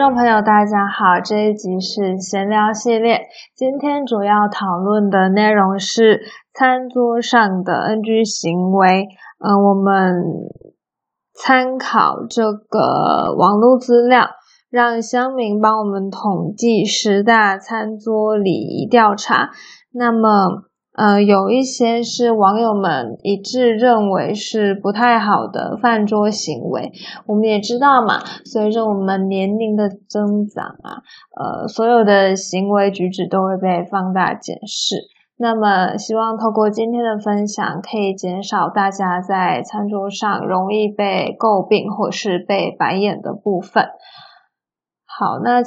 [0.00, 3.20] 众朋友，大家好，这一集是闲聊系列。
[3.54, 6.22] 今天主要讨论的内容是
[6.54, 9.06] 餐桌上的 NG 行为。
[9.44, 10.24] 嗯，我们
[11.34, 14.26] 参考这个网络资料，
[14.70, 19.50] 让乡民帮我们统计十大餐桌礼仪调查。
[19.92, 20.69] 那么。
[21.00, 26.92] 呃，有一些是网友们一致认为是不太好的饭桌行为。
[27.24, 31.00] 我们也知道嘛，随着我们年龄的增长啊，
[31.40, 34.96] 呃，所有的行为举止都会被放大检视。
[35.38, 43.86] 那么，希望透过今天的分享，可以减少大家在餐桌上容易被诟病或是被白眼的部分。
[45.06, 45.62] 好，那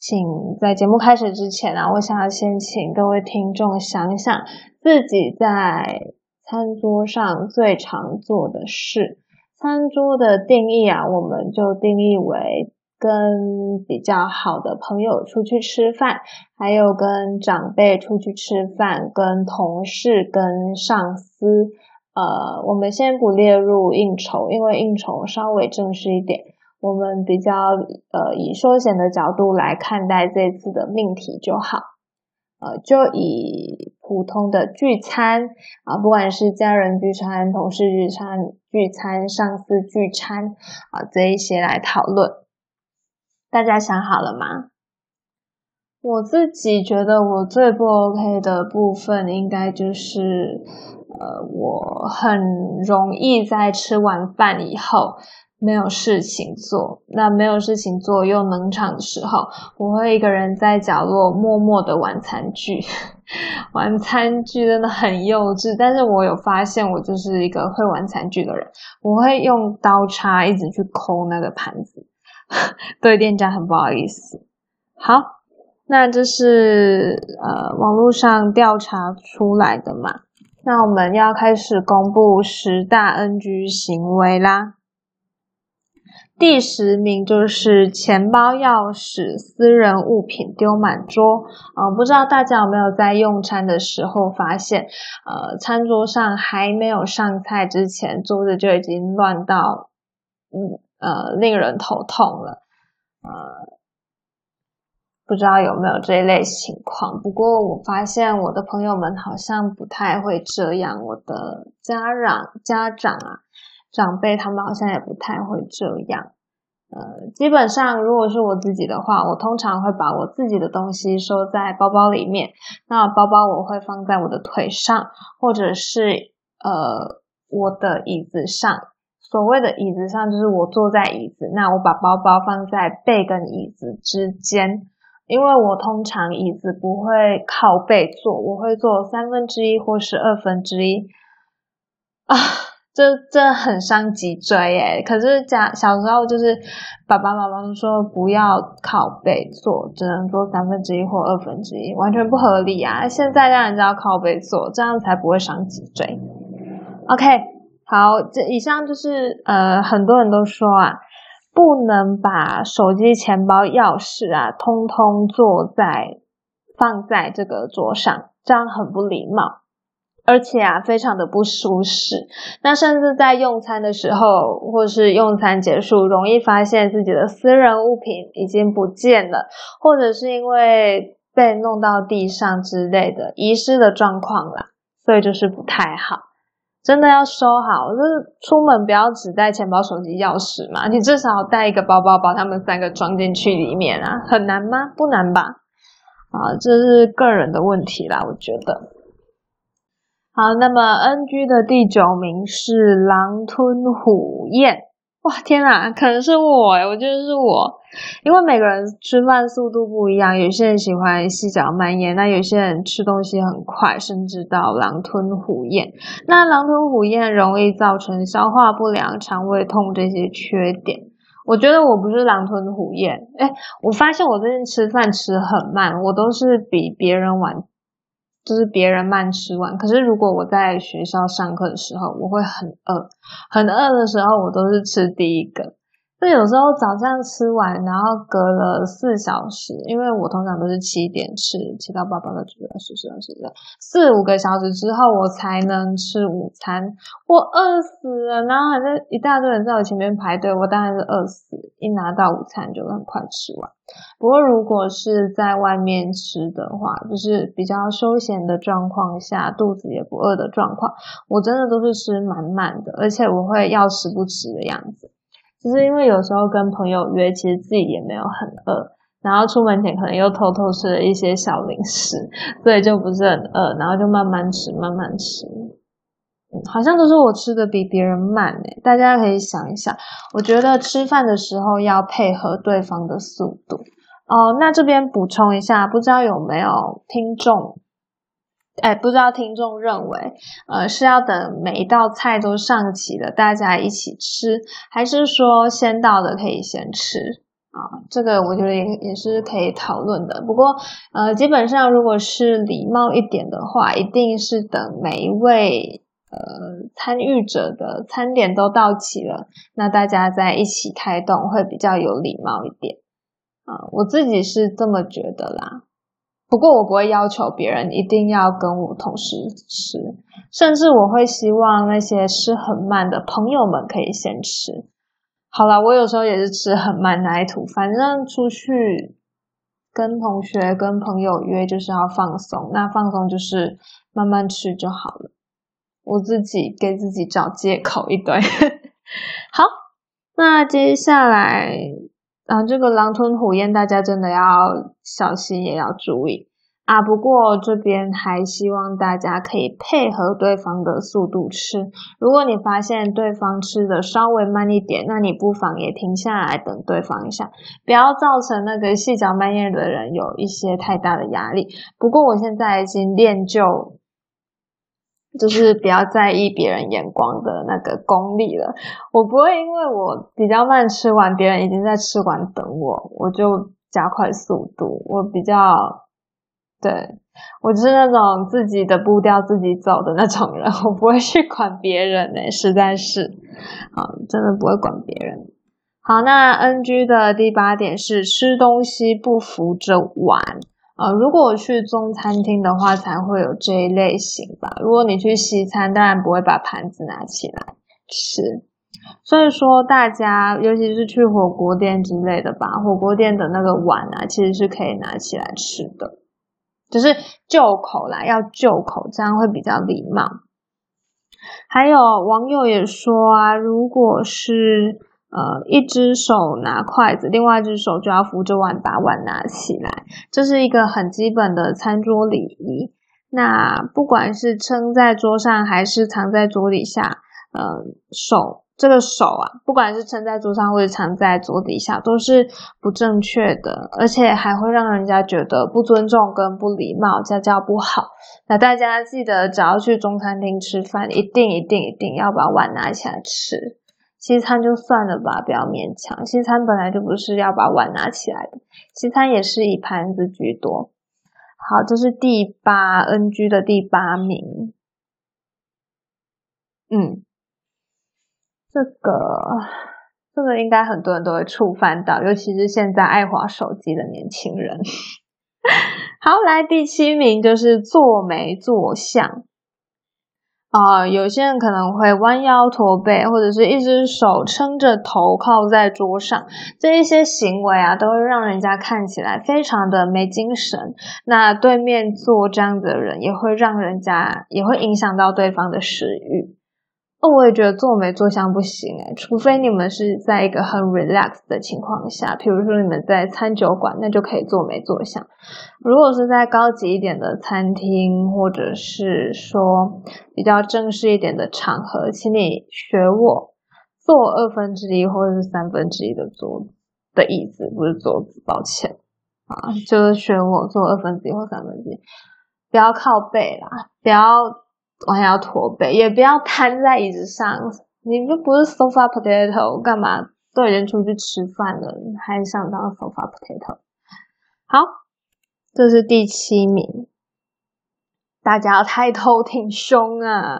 [0.00, 0.16] 请
[0.58, 4.34] 在节目开始之前啊，我想要先请各位听众想一想。
[4.80, 9.18] 自己在餐桌上最常做的事，
[9.58, 16.20] 餐桌的定义啊，我们就定义为跟比较好的朋友出去吃饭，
[16.56, 21.68] 还有跟长辈出去吃饭，跟同事、跟上司。
[22.14, 26.40] 呃，我们先不列入应酬，因为应酬稍微正式一点，
[26.80, 31.78] 我们比较呃以休闲的角度来看待这次的命题就好。
[32.58, 35.48] 呃，就以普通的聚餐
[35.84, 38.38] 啊，不管是家人聚餐、同事聚餐、
[38.70, 40.44] 聚餐、上司聚餐
[40.90, 42.30] 啊，这一些来讨论。
[43.50, 44.68] 大家想好了吗？
[46.02, 50.62] 我自己觉得我最不 OK 的部分，应该就是
[51.18, 52.38] 呃，我很
[52.86, 55.16] 容易在吃完饭以后。
[55.60, 62.80] 没有事情做，那没有事情做又冷场的时候，我会一个人在角落默默的玩餐具。
[63.72, 68.66] 玩餐具真的很幼稚，但是我有发现，我就是一个会玩餐具的人。
[69.02, 72.06] 我会用刀叉一直去抠那个盘子，
[73.00, 74.38] 对店家很不好意思。
[74.96, 75.14] 好，
[75.86, 80.22] 那这是呃网络上调查出来的嘛？
[80.64, 84.74] 那我们要开始公布十大 NG 行为啦。
[86.40, 91.90] 第十名就是钱包、钥匙、私人物品丢满桌啊！
[91.94, 94.86] 不知道大家有没有在用餐的时候发现，
[95.26, 99.90] 呃，餐桌上还没有上菜之前，桌子就已经乱到，
[100.50, 102.62] 嗯呃，令人头痛了。
[103.22, 103.76] 呃，
[105.26, 107.20] 不知道有没有这一类情况？
[107.20, 113.40] 不过我发现我的朋友们好像不太会这样，我的家长家长啊。
[113.92, 116.32] 长辈他们好像也不太会这样，
[116.90, 122.50] 呃，基本上如果是我自己的话，我通常会把我自己的东西收在包包里面，
[122.88, 125.06] 那包包我会放在我的腿上，
[125.40, 126.32] 或者是
[126.64, 128.76] 呃我的椅子上。
[129.20, 134.88] 所谓的椅子上就是我坐在椅子，那我把包包放在背跟椅子之间，
[135.26, 141.06] 因为我通常椅子不会靠背坐，我会坐三分之一或是二分之一
[142.26, 142.36] 啊。
[143.00, 145.02] 这这很伤脊椎耶！
[145.02, 146.54] 可是家小时候就是
[147.08, 153.08] 爸爸妈妈说不要靠背坐，只能坐三分之一或二分之一，完全不合理啊！
[153.08, 156.20] 现在让人家靠背坐，这样才不会伤脊椎。
[157.08, 157.24] OK，
[157.86, 160.92] 好，这以上就是呃很多人都说啊，
[161.54, 166.18] 不能把手机、钱包、钥匙啊通通坐在
[166.76, 169.59] 放在这个桌上，这样很不礼貌。
[170.30, 172.28] 而且啊，非常的不舒适。
[172.62, 179.48] 那甚至在用餐的时候，或是用餐结束，容易发现自己的私人物品已经不见了，
[179.80, 184.66] 或者是因为被弄到地上之类的遗失的状况啦。
[185.04, 186.16] 所以就是不太好，
[186.84, 187.90] 真的要收好。
[187.90, 194.22] 就是出门不要只带钱包、手机、钥匙嘛，你至少带一个包包，把他们三个装进去里面啊。
[194.28, 194.92] 很难吗？
[194.96, 195.42] 不难吧？
[196.30, 198.99] 啊，这是个人的问题啦，我觉得。
[200.40, 204.74] 好，那么 NG 的第九名是狼吞虎咽。
[205.20, 207.76] 哇，天哪，可能是我诶我觉得是我，
[208.24, 215.92] 因为每个人吃饭速度不一样，有些人喜欢细嚼慢咽，那有些人吃东西很快，甚至到狼吞虎咽。
[216.26, 221.00] 那狼吞虎咽容易造成消化不良、肠胃痛这些缺点。
[221.44, 223.52] 我觉得我不是狼吞虎咽，哎，
[223.82, 227.56] 我发现我最近吃饭吃很慢，我都是比别人晚。
[228.50, 233.08] 就是别人慢吃完，可是如果我在学校上课的时候，我会很饿，
[233.48, 235.74] 很饿的时候，我都是吃第一个。
[236.20, 243.40] 就有时候早上吃完，然后隔了四小时，因为我通常都是七点吃，七到八八个九个十十二十一
[243.80, 246.92] 四五个小时之后，我才能吃午餐。
[247.26, 251.56] 我饿死了，然后还在一大堆人在我前面排队，我当然是饿死。
[251.80, 253.70] 一拿到午餐就很快吃完。
[254.18, 260.92] 不过如果是在外面吃的话，就是比较休闲的状况下，肚子也不饿的状况，
[261.28, 265.10] 我真的都是吃满满的，而且我会要吃不吃的样子。
[265.62, 268.90] 就是因为有时候跟朋友约，其实自己也没有很饿，
[269.22, 272.16] 然后出门前可能又偷偷吃了一些小零食，
[272.64, 275.46] 所以就不是很饿，然后就慢慢吃，慢慢吃。
[276.72, 279.94] 好像都是我吃的比别人慢诶，大家可以想一想。
[280.34, 283.76] 我觉得吃饭的时候要配合对方的速度
[284.26, 284.56] 哦。
[284.58, 287.78] 那这边补充一下，不知道有没有听众，
[288.82, 290.32] 哎，不知道听众认为，
[290.66, 294.58] 呃，是要等每一道菜都上齐了，大家一起吃，
[294.90, 297.18] 还是说先到的可以先吃
[297.72, 298.02] 啊？
[298.10, 300.42] 这个我觉得也也是可以讨论的。
[300.46, 300.74] 不过，
[301.12, 306.04] 呃，基本上如果是礼貌一点的话，一定是等每一位。
[306.32, 306.38] 呃，
[306.94, 312.98] 参与者的餐点都到齐了，那大家在一起开动会比较有礼貌一点
[313.64, 313.90] 啊。
[313.90, 315.82] 我自己是这么觉得啦。
[316.50, 319.36] 不过我不会要求别人一定要跟我同时
[319.68, 319.98] 吃，
[320.52, 324.72] 甚至我会希望那些吃很慢的朋友们可以先吃。
[325.48, 329.16] 好了，我有时候也是吃很慢那一吐，反正出去
[329.92, 333.78] 跟同学、跟朋友约就是要放松，那放松就是
[334.12, 335.30] 慢慢吃就好了。
[336.02, 338.40] 我自己给自己找借口一堆。
[339.52, 339.64] 好，
[340.36, 341.76] 那接下来
[342.50, 344.42] 啊，这个狼吞虎咽，大家真的要
[345.04, 346.48] 小心，也要注意
[346.84, 347.00] 啊。
[347.00, 351.78] 不过这边还希望大家可以配合对方的速度吃。
[352.18, 357.52] 如果你发现对方吃的稍微慢一点，那你不妨也停下来等对方一下，
[357.86, 361.68] 不要造成那个细嚼慢咽的人有一些太大的压力。
[362.00, 363.99] 不过我现在已经练就。
[365.38, 368.74] 就是不要在意别人眼光的那个功力了。
[369.12, 375.02] 我不会因为我比较慢吃完，别人已经在吃完等我，我就加快速度。
[375.06, 375.54] 我比较，
[376.80, 376.92] 对
[377.62, 383.30] 我就是那种自己的步调自己走的那种人，我不会去管别人呢，实在是，
[383.94, 385.38] 好，真的不会管别人。
[386.02, 390.40] 好，那 NG 的第八点是吃东西不扶着碗。
[391.00, 394.68] 呃，如果去中餐厅的话，才会有这一类型吧。
[394.82, 397.74] 如果你去西餐，当然不会把盘子拿起来
[398.06, 398.42] 吃。
[399.24, 406.18] 所以说，大家尤其是去火锅店之类的吧，火锅店的那个碗啊，其实是可以拿起来吃的，
[406.90, 407.16] 就是
[407.48, 410.28] 就口啦，要就口，这样会比较礼貌。
[411.70, 414.98] 还有网友也说啊，如果是。
[415.30, 422.92] 呃，一只手拿筷子，另外一只手就要扶着碗把碗拿起来，这是一个很基本的餐桌礼仪。
[423.30, 427.02] 那不管是撑在桌上还是藏在桌底下，
[427.52, 427.62] 呃，
[428.10, 432.48] 手这个手啊，不管是撑在桌上或者藏在桌底下，都是
[432.80, 438.08] 不正确的，而且还会让人家觉得不尊重跟不礼貌，家教不好。
[438.48, 443.78] 那大家记得，只要去中餐厅吃饭，一定一定一定要把碗拿起来吃。
[444.20, 446.26] 西餐就算了吧，不要勉强。
[446.26, 448.58] 西餐本来就不是要把碗拿起来的，
[448.94, 450.92] 西餐也是以盘子居多。
[451.56, 454.74] 好，这是第八 NG 的第八名。
[456.90, 457.22] 嗯，
[458.70, 459.58] 这个
[460.34, 464.78] 这个应该很多人都会触犯到，尤其是现在爱滑手机的年轻人。
[466.20, 469.44] 好，来第七名就是做没做相。
[470.70, 476.46] 啊，有些人可能会弯腰驼背，或者是一只手撑着头靠在桌上，
[476.78, 480.78] 这一些行为啊，都会让人家看起来非常的没精神。
[481.26, 486.59] 那对面坐这样子的人，也会让人家，也会影响到对方的食欲。
[487.20, 495.22] 哦，我也觉得坐没坐相不行诶除非你们是在一个很 relax 的情况下，比如说你们在餐酒馆，那就可以坐没坐相。
[495.80, 500.00] 如果是在高级一点的餐厅，或者是说
[500.34, 503.52] 比较正式一点的场合，请你学我
[503.98, 506.66] 坐二分之一或者是三分之一的桌
[507.12, 508.96] 的椅子，不是桌子，抱歉
[509.44, 512.00] 啊，就是学我坐二分之一或三分之一，
[512.70, 514.16] 不要靠背啦，不要。
[515.06, 517.72] 弯腰驼背，也不要瘫在椅子上。
[518.02, 520.30] 你们不是 sofa potato，干嘛？
[520.52, 523.78] 都已经出去吃饭了，还想当 sofa potato？
[524.66, 524.78] 好，
[525.72, 527.06] 这是第七名。
[528.42, 530.58] 大家抬头挺胸啊！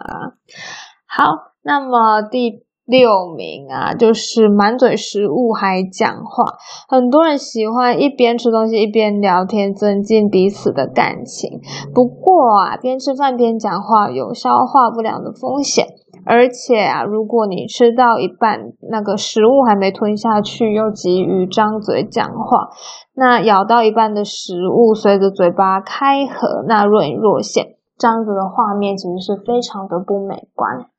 [1.05, 2.65] 好，那么第。
[2.91, 6.43] 六名啊，就是满嘴食物还讲话。
[6.89, 11.61] 很多人喜欢一边吃东西一边聊天，增进彼此的感情。
[11.95, 15.85] 不过啊，边吃饭边讲话有消化不良的风险。
[16.23, 22.69] 而且啊，如果你吃到一半，那个食物还没吞下去，又急于张嘴讲话，
[23.15, 27.65] 那咬到一半的食物随着嘴巴开合，那若隐若现，
[27.97, 30.90] 这样子的画面其实是非常的不美观。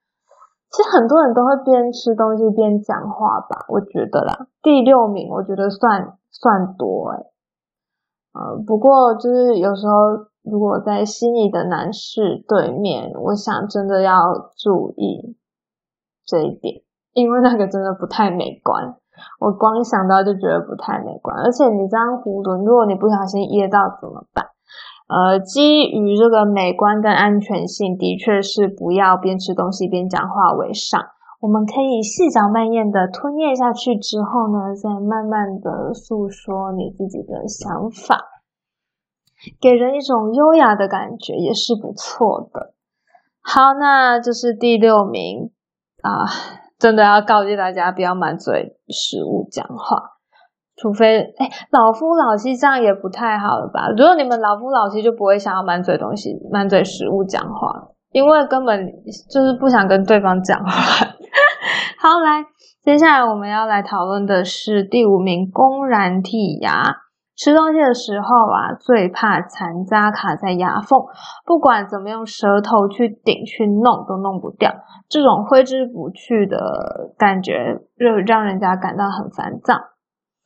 [0.73, 4.47] 其实很多人都会边吃东西边讲话吧，我觉得啦。
[4.62, 7.26] 第六名，我觉得算算多诶
[8.33, 10.33] 呃，不过就是有时候。
[10.45, 15.38] 如果在悉尼的男士对面，我想真的要注意
[16.26, 18.97] 这一点，因为那个真的不太美观。
[19.38, 24.47] 我光想到就觉得不太美观，而且你这样囫囵，如果你不小心噎到怎么办？
[25.12, 30.99] 呃，基于这个美观跟安全性，的确是不要边吃东西边讲话为上。
[31.40, 38.25] 我们可以细嚼慢咽的吞咽下去之后呢，再慢慢的诉说你自己的想法。
[39.61, 42.73] 给人一种优雅的感觉，也是不错的。
[43.42, 45.50] 好，那这是第六名
[46.00, 46.25] 啊，
[46.78, 50.22] 真的要告诫大家不要满嘴食物讲话，
[50.82, 53.88] 除非哎老夫老妻这样也不太好了吧？
[53.96, 57.72] 如果你们老夫老妻，就不会想要满嘴东西、满嘴食物讲话，
[58.10, 58.84] 因为根本
[59.30, 60.66] 就是不想跟对方讲话。
[62.00, 62.44] 好，来，
[62.82, 66.96] 接下来我们要来讨论的是第五名，公然剔牙。
[67.34, 71.00] 吃东西的时候啊，最怕残渣卡在牙缝，
[71.46, 74.70] 不管怎么用舌头去顶去弄，都弄不掉。
[75.08, 76.58] 这种挥之不去的
[77.16, 79.74] 感觉，就让人家感到很烦躁。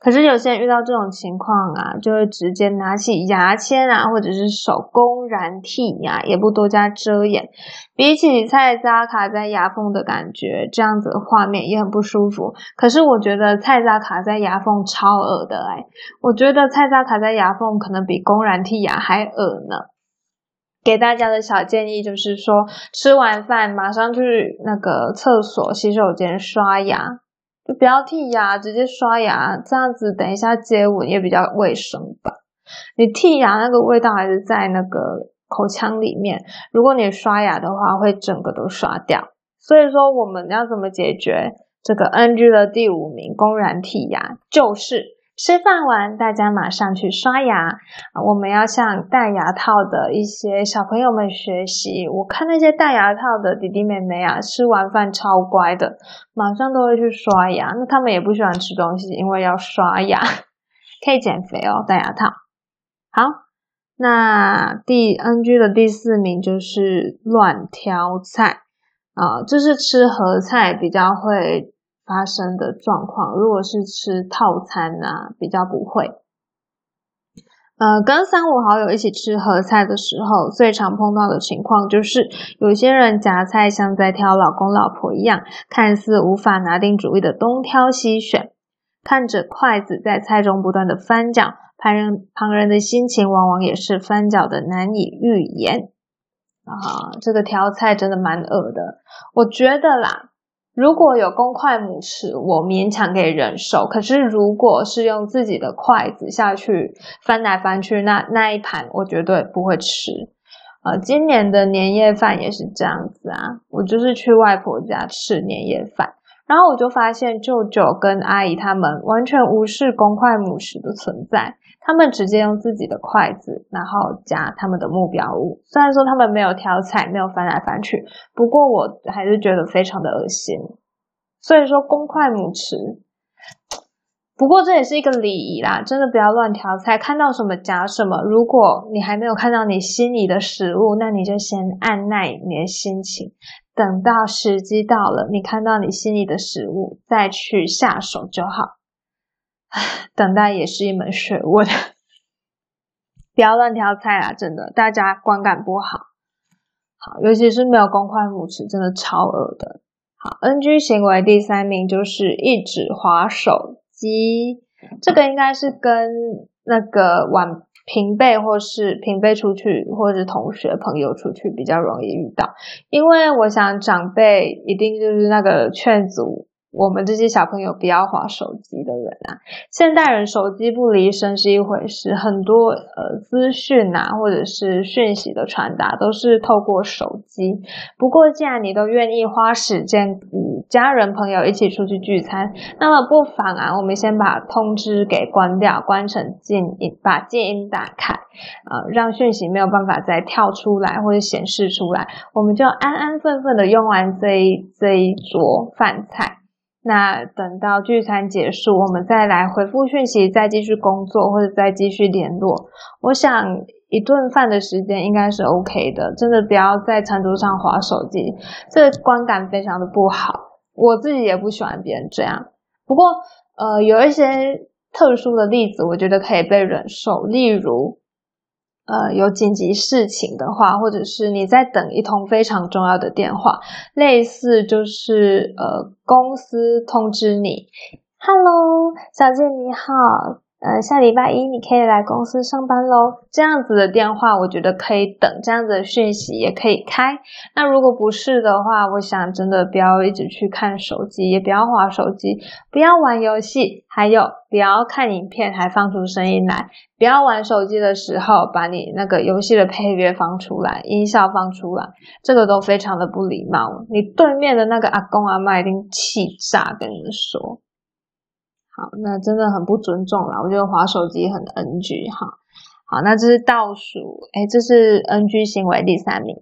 [0.07, 7.49] 可是有些人遇到这种情况啊，就会直接拿起牙签啊，或者是手公然剔牙，也不多加遮掩。
[7.97, 12.55] 比起菜渣卡在牙缝的感觉，这样子的画面也很不舒服。
[12.77, 15.85] 可是我觉得菜渣卡在牙缝超恶的哎，
[16.23, 19.91] 我觉得菜渣卡在牙缝可能比公然剔牙还恶呢。
[20.85, 27.26] 给大家的小建议就是说，吃完饭马上去那个厕所洗手间刷牙。
[27.67, 32.33] 就不要剔牙，直接刷牙，这样子等一下接吻也比较卫生吧。
[32.97, 34.99] 你剔牙那个味道还是在那个
[35.49, 36.39] 口腔里面，
[36.73, 39.29] 如果你刷牙的话，会整个都刷掉。
[39.59, 45.16] 所以说，我们要怎么解决这个 NG 的第五名公然剔牙，就是。
[45.37, 47.69] 吃饭完，大家马上去刷牙。
[48.27, 52.09] 我们要向戴牙套的一些小朋友们学习。
[52.09, 55.99] 我看那些戴牙套的弟弟妹妹啊，吃完饭超乖的，
[56.33, 57.67] 马上都会去刷牙。
[57.67, 60.19] 那他们也不喜欢吃东西，因为要刷牙，
[61.05, 61.85] 可以减肥哦。
[61.87, 62.29] 戴牙套。
[63.13, 63.25] 好，
[63.99, 68.61] 那第 NG 的第四名就是乱挑菜
[69.13, 71.75] 啊，就是吃合菜比较会。
[72.07, 76.13] 发生的状况，如果是吃套餐啊，比较不会。
[77.79, 82.27] 呃，跟三五好友一起吃合菜的时候，最常碰到的情况就是，
[82.59, 88.53] 有些人夹菜像在挑老公老婆一样，看似无法拿定主意的东挑西选，
[89.05, 95.91] 看着筷子在菜中不断的翻搅，旁人旁人的心情往往也是翻搅的难以预言。
[96.65, 99.03] 啊，这个挑菜真的蛮恶的，
[99.35, 100.26] 我觉得啦。
[100.77, 103.87] 如果有公筷母匙，我勉强可以忍受。
[103.87, 106.93] 可是如果是用自己的筷子下去
[107.23, 110.13] 翻来翻去，那那一盘我绝对不会吃。
[110.85, 116.13] 呃，今年的年夜饭也是这样子啊，我就是去外婆家吃年夜饭，
[116.47, 121.57] 然后我就发现舅舅跟阿姨他们完全无视公筷母匙的存在。
[121.87, 125.63] 他们直接用自己的筷子，然后夹他们的目标物。
[125.65, 130.59] 虽然说他们没有挑菜，没有翻来翻去，不过我还是觉得非常的恶心。
[131.41, 132.99] 所以说公筷母匙，
[134.37, 138.21] 不过这也是一个礼仪啦，真的不要乱挑菜，看到什么夹什么。
[138.25, 143.31] 如果你还没有看到你心里的食物，那你就先按耐你的心情，
[143.77, 148.75] 等到时机到了，你看到你心里的食物，再去下手就好。
[150.17, 151.67] 等待也是一门学问，
[153.35, 154.33] 不要乱挑菜啊！
[154.33, 155.99] 真的，大家观感不好。
[156.99, 159.81] 好，尤其是没有公筷母匙，真的超恶的。
[160.17, 164.65] 好，NG 行为第三名就是一直划手机，
[165.03, 166.11] 这个应该是跟
[166.65, 172.55] 那个晚平辈或是平辈出去，或者同学朋友出去比较容易遇到，
[172.89, 176.49] 因为我想长辈一定就是那个劝阻。
[176.77, 179.41] 我们这些小朋友不要划手机的人啊。
[179.71, 187.61] 现代人手机不离身是一回事，很多呃资讯啊或者是讯息的传达都是透过手机。
[187.99, 206.39] 不过既然你都愿意花时间与家人朋友一起出去聚餐，那么不妨啊，我们先把通知给关掉，关成静音，把静音打开，呃，让讯息没有办法再跳出来或者显示出来，我们就安安分分的用完这一这一桌饭菜。
[206.87, 212.69] 那等到聚餐结束，我们再来回复讯息，再继续工作或者再继续联络。
[213.01, 213.45] 我想
[213.89, 218.33] 一顿饭的时间应该是 OK 的，真的不要在餐桌上划手机，
[218.71, 220.33] 这观感非常的不好。
[220.75, 222.47] 我自己也不喜欢别人这样。
[222.87, 223.05] 不过，
[223.57, 224.25] 呃，有一些
[224.93, 227.99] 特殊的例子，我觉得可以被忍受，例如。
[228.87, 233.59] 呃，有紧急事情的话，或者是你在等一通非常重要的电话，
[233.95, 237.67] 类似就是呃，公司通知你
[238.19, 240.46] ，Hello，小姐你好。
[240.59, 243.13] 呃，下礼拜一你可以来公司上班喽。
[243.31, 247.19] 这样子的电话，我觉得可以等；这样子的讯息也可以开。
[247.55, 252.39] 那如果不是的话，我想真的不要一直去看手机，也不要划手机，
[252.73, 256.71] 不要玩游戏，还有不要看影片还放出声音来。
[256.99, 261.87] 不要玩手机的时候把你那个游戏的配乐放出来，音效放出来，
[262.25, 263.85] 这个都非常的不礼貌。
[263.91, 267.61] 你对面的那个阿公阿妈一定气炸，跟你们说。
[268.77, 270.43] 好，那真的很不尊重了。
[270.45, 272.27] 我觉得划手机很 NG 哈。
[272.85, 276.37] 好，那这是倒数，哎，这是 NG 行为第三名。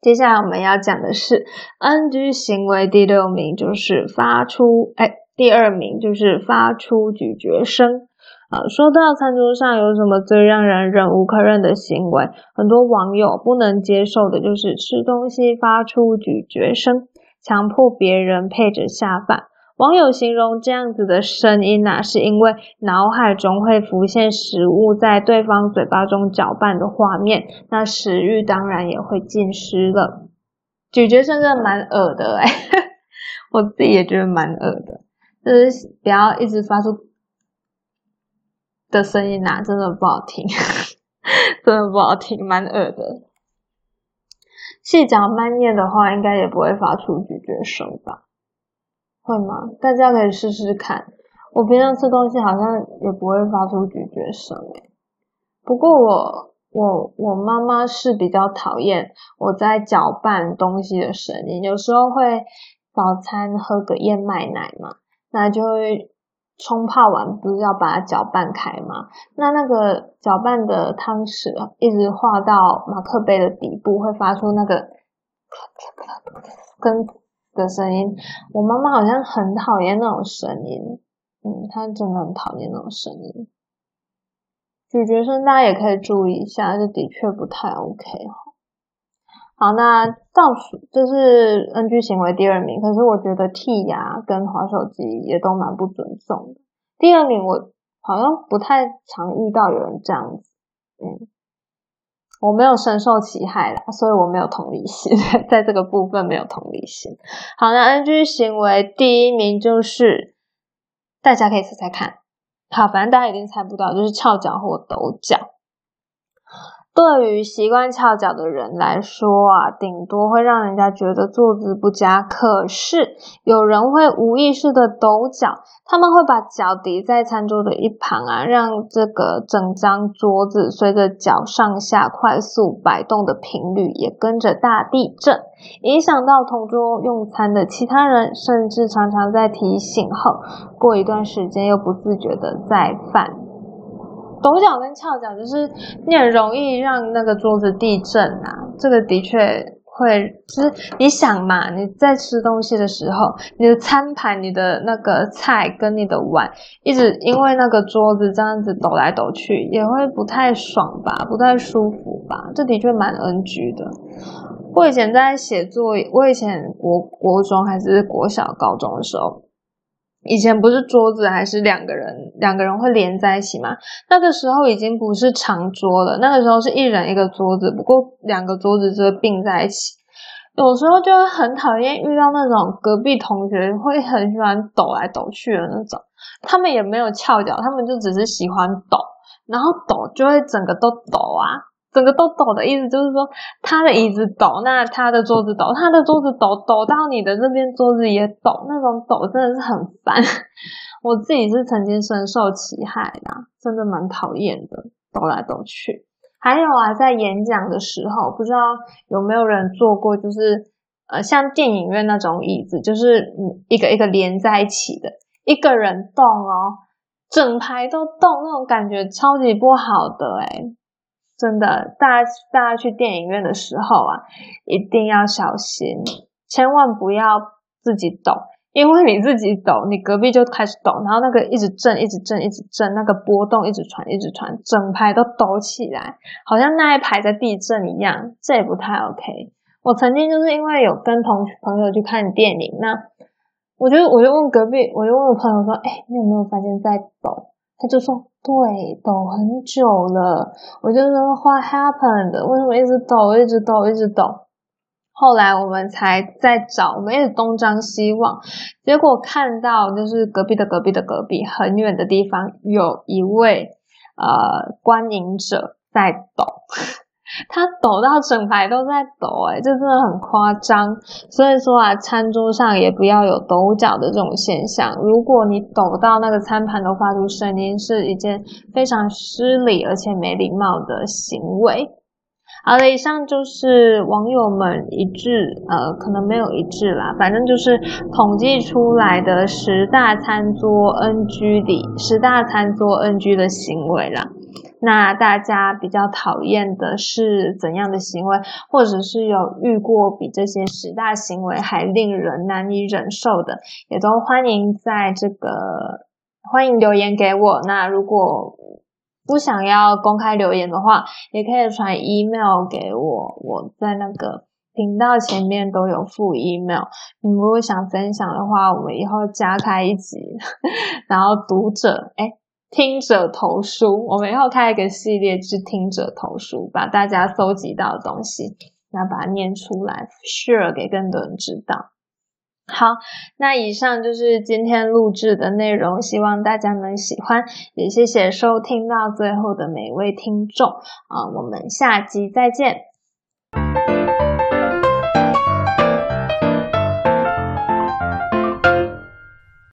[0.00, 1.44] 接下来我们要讲的是
[1.78, 8.08] NG 行为第六名，就是发出，哎，第二名就是发出咀嚼声。
[8.50, 17.06] 啊，说到餐桌上有什么最让人忍无可忍的行为，很多网友不能接受的就是吃东西发出咀嚼声，
[17.40, 19.44] 强迫别人配着下饭。
[19.80, 30.28] 网友形容这样子的声音啊，是因为脑海中会浮现食物在对方嘴巴中搅拌的画面，那食欲当然也会浸湿了。
[30.92, 32.46] 咀嚼声真的蛮恶的哎，
[33.52, 35.00] 我自己也觉得蛮恶的，
[35.42, 37.06] 就是不要一直发出
[38.90, 40.44] 的声音啊，真的不好听，
[41.64, 43.22] 真的不好听，蛮恶的。
[44.82, 48.26] 细嚼慢咽的话，应该也不会发出咀嚼声吧。
[49.30, 49.70] 会吗？
[49.80, 51.06] 大家可以试试看。
[51.52, 52.60] 我平常吃东西好像
[53.00, 54.90] 也不会发出咀嚼声诶。
[55.64, 61.62] 不过我我我妈妈是比较讨厌我在搅拌东西的声音。
[61.62, 62.44] 有时候会
[62.92, 64.90] 早餐喝个燕麦奶嘛，
[65.32, 66.10] 那就会
[66.58, 69.08] 冲泡完不是要把它搅拌开嘛？
[69.36, 74.88] 那那个搅拌的汤匙一直画到马克杯的底部，会发出那个
[76.80, 77.19] 跟。
[77.60, 78.16] 的声音，
[78.52, 80.80] 我妈妈好像很讨厌那种声音，
[81.44, 83.46] 嗯，她真的很讨厌那种声音。
[84.88, 88.34] 咀嚼声大家也可以注意一下，这的确不太 OK 哈。
[89.54, 96.60] 好，那倒数这是 NG 行为第二名，可是我觉得剔牙跟滑手机也都蛮不尊重的。
[96.98, 97.70] 第二名我
[98.00, 100.50] 好像不太常遇到有人这样子，
[101.04, 101.28] 嗯。
[102.40, 105.12] 我没有深受其害啦，所以我没有同理心，
[105.48, 107.12] 在这个部分没有同理心。
[107.58, 110.34] 好，那 NG 行为第一名就是，
[111.22, 112.14] 大家可以猜猜看，
[112.70, 115.38] 好，反正大家一定猜不到，就是翘脚或抖脚。
[116.92, 122.20] 对于习惯翘脚的人来说啊，顶多会让人家觉得坐姿不佳。
[122.22, 125.54] 可是有人会无意识的抖脚，
[125.86, 135.38] 他们会把脚抵在餐桌的一旁啊，让这个整张桌子随着脚上下快速摆动的频率也跟着大地震，
[135.82, 140.40] 影响到同桌用餐的其他人，甚至常常在提醒后，
[140.76, 143.49] 过一段时间又不自觉的再犯。
[144.42, 145.70] 抖脚跟翘脚，就是
[146.06, 148.68] 你很容易让那个桌子地震啊。
[148.78, 149.38] 这个的确
[149.84, 156.50] 会，就是你想嘛，你在吃东西的时候，你的餐盘、你的那个菜跟你的碗，
[156.82, 162.50] 一直因为那个桌子这样子抖来抖去，也会不太爽吧，不太舒服吧。
[162.54, 163.84] 这的确蛮 NG 的。
[164.74, 169.42] 我以前在写作业，我以前国国中还是国小、高中的时候。
[170.22, 173.70] 以前不是桌子还是两个人，两个人会连在一起嘛？
[174.10, 179.98] 那个时候已经不是长桌了，那个时候是一人一个桌子，不过两个桌子就会并在一起。
[180.56, 185.98] 有时候就会很讨厌遇到那种隔壁同学会很喜欢抖来抖去的那种，
[186.42, 188.98] 他们也没有翘脚，他们就只是喜欢抖，
[189.46, 191.69] 然后抖就会整个都抖啊。
[191.92, 193.28] 整个都抖的意思就是说，
[193.62, 200.22] 他的椅子抖，那他的桌子抖，他的桌子抖，抖到你的这边桌子也抖，那种抖真的是很烦。
[201.02, 206.06] 我自己是曾经深受其害的，真的蛮讨厌的，抖来抖去。
[206.38, 208.58] 还有啊，在演讲的时候，不知道
[209.08, 210.70] 有没有人坐过，就是
[211.08, 213.34] 呃，像电影院那种椅子，就是，
[213.68, 215.10] 一个一个连在一起的，
[215.44, 216.78] 一个人动哦，
[217.28, 220.76] 整排都动，那种感觉超级不好的诶
[221.40, 224.20] 真的，大家大家去电影院的时候啊，
[224.66, 225.96] 一定要小心，
[226.46, 227.40] 千万不要
[227.82, 228.32] 自己抖。
[228.72, 239.50] 因为你自己抖，你隔壁就开始抖，然后那个一直震，一直震，一直震，那个波动一直传，一直传，整排都抖起来，好像那一排在地震一样，这也不太 OK。
[239.82, 242.94] 我曾经就是因为有跟同朋友去看电影，那
[243.76, 252.32] 我就我就问隔壁，我就问我朋友说：“哎，你有没有发现在抖？”他就说：“对，抖很久了。”我就说：“What happened？
[252.46, 254.24] 为什么一直抖，一直抖，一直抖？”
[255.12, 258.40] 后来我们才在找，我们一直东张西望，
[258.82, 263.68] 结果看到就是隔壁的隔壁的隔壁，很远的地方有一位
[264.16, 266.46] 呃观影者在抖，
[267.48, 270.96] 他抖到整排都在抖，诶这真的很夸张。
[271.30, 274.94] 所以说啊，餐桌上也不要有抖脚的这种现象。
[275.02, 278.42] 如果你抖到那个餐盘都发出声音，是一件
[278.74, 281.90] 非常失礼而且没礼貌的行为。
[282.64, 287.78] 好了，以上就是网友们一致，呃，可能没有一致啦，反正就是
[288.12, 294.24] 统计出来的十大餐桌 NG 里，十大餐桌 NG 的行为啦。
[294.82, 298.38] 那大家比较讨厌的是怎样的行为，
[298.68, 305.48] 或者是有遇过比这些十大行为还令人难以忍受的，也都欢迎在这个
[306.50, 307.60] 欢迎留言给我。
[307.66, 308.56] 那如果
[309.26, 316.82] 不想要公开留言的话，也可以传 email 给我，我在那个频道前面都有附 email。
[317.20, 320.16] 你们如果想分享的话，我们以后加开一集，
[321.06, 322.32] 然后读者哎
[322.70, 328.56] 听者投书，我们以后开一个系列是听者投书，把大家搜集到的东西，
[328.90, 331.90] 然后把它念出来，share 给更多人知道。
[332.72, 332.86] 好，
[333.36, 342.89] 那以上就是今天录制的内容，希望大家能喜欢，也谢谢收听到最后的每位听众啊，我们下集再见。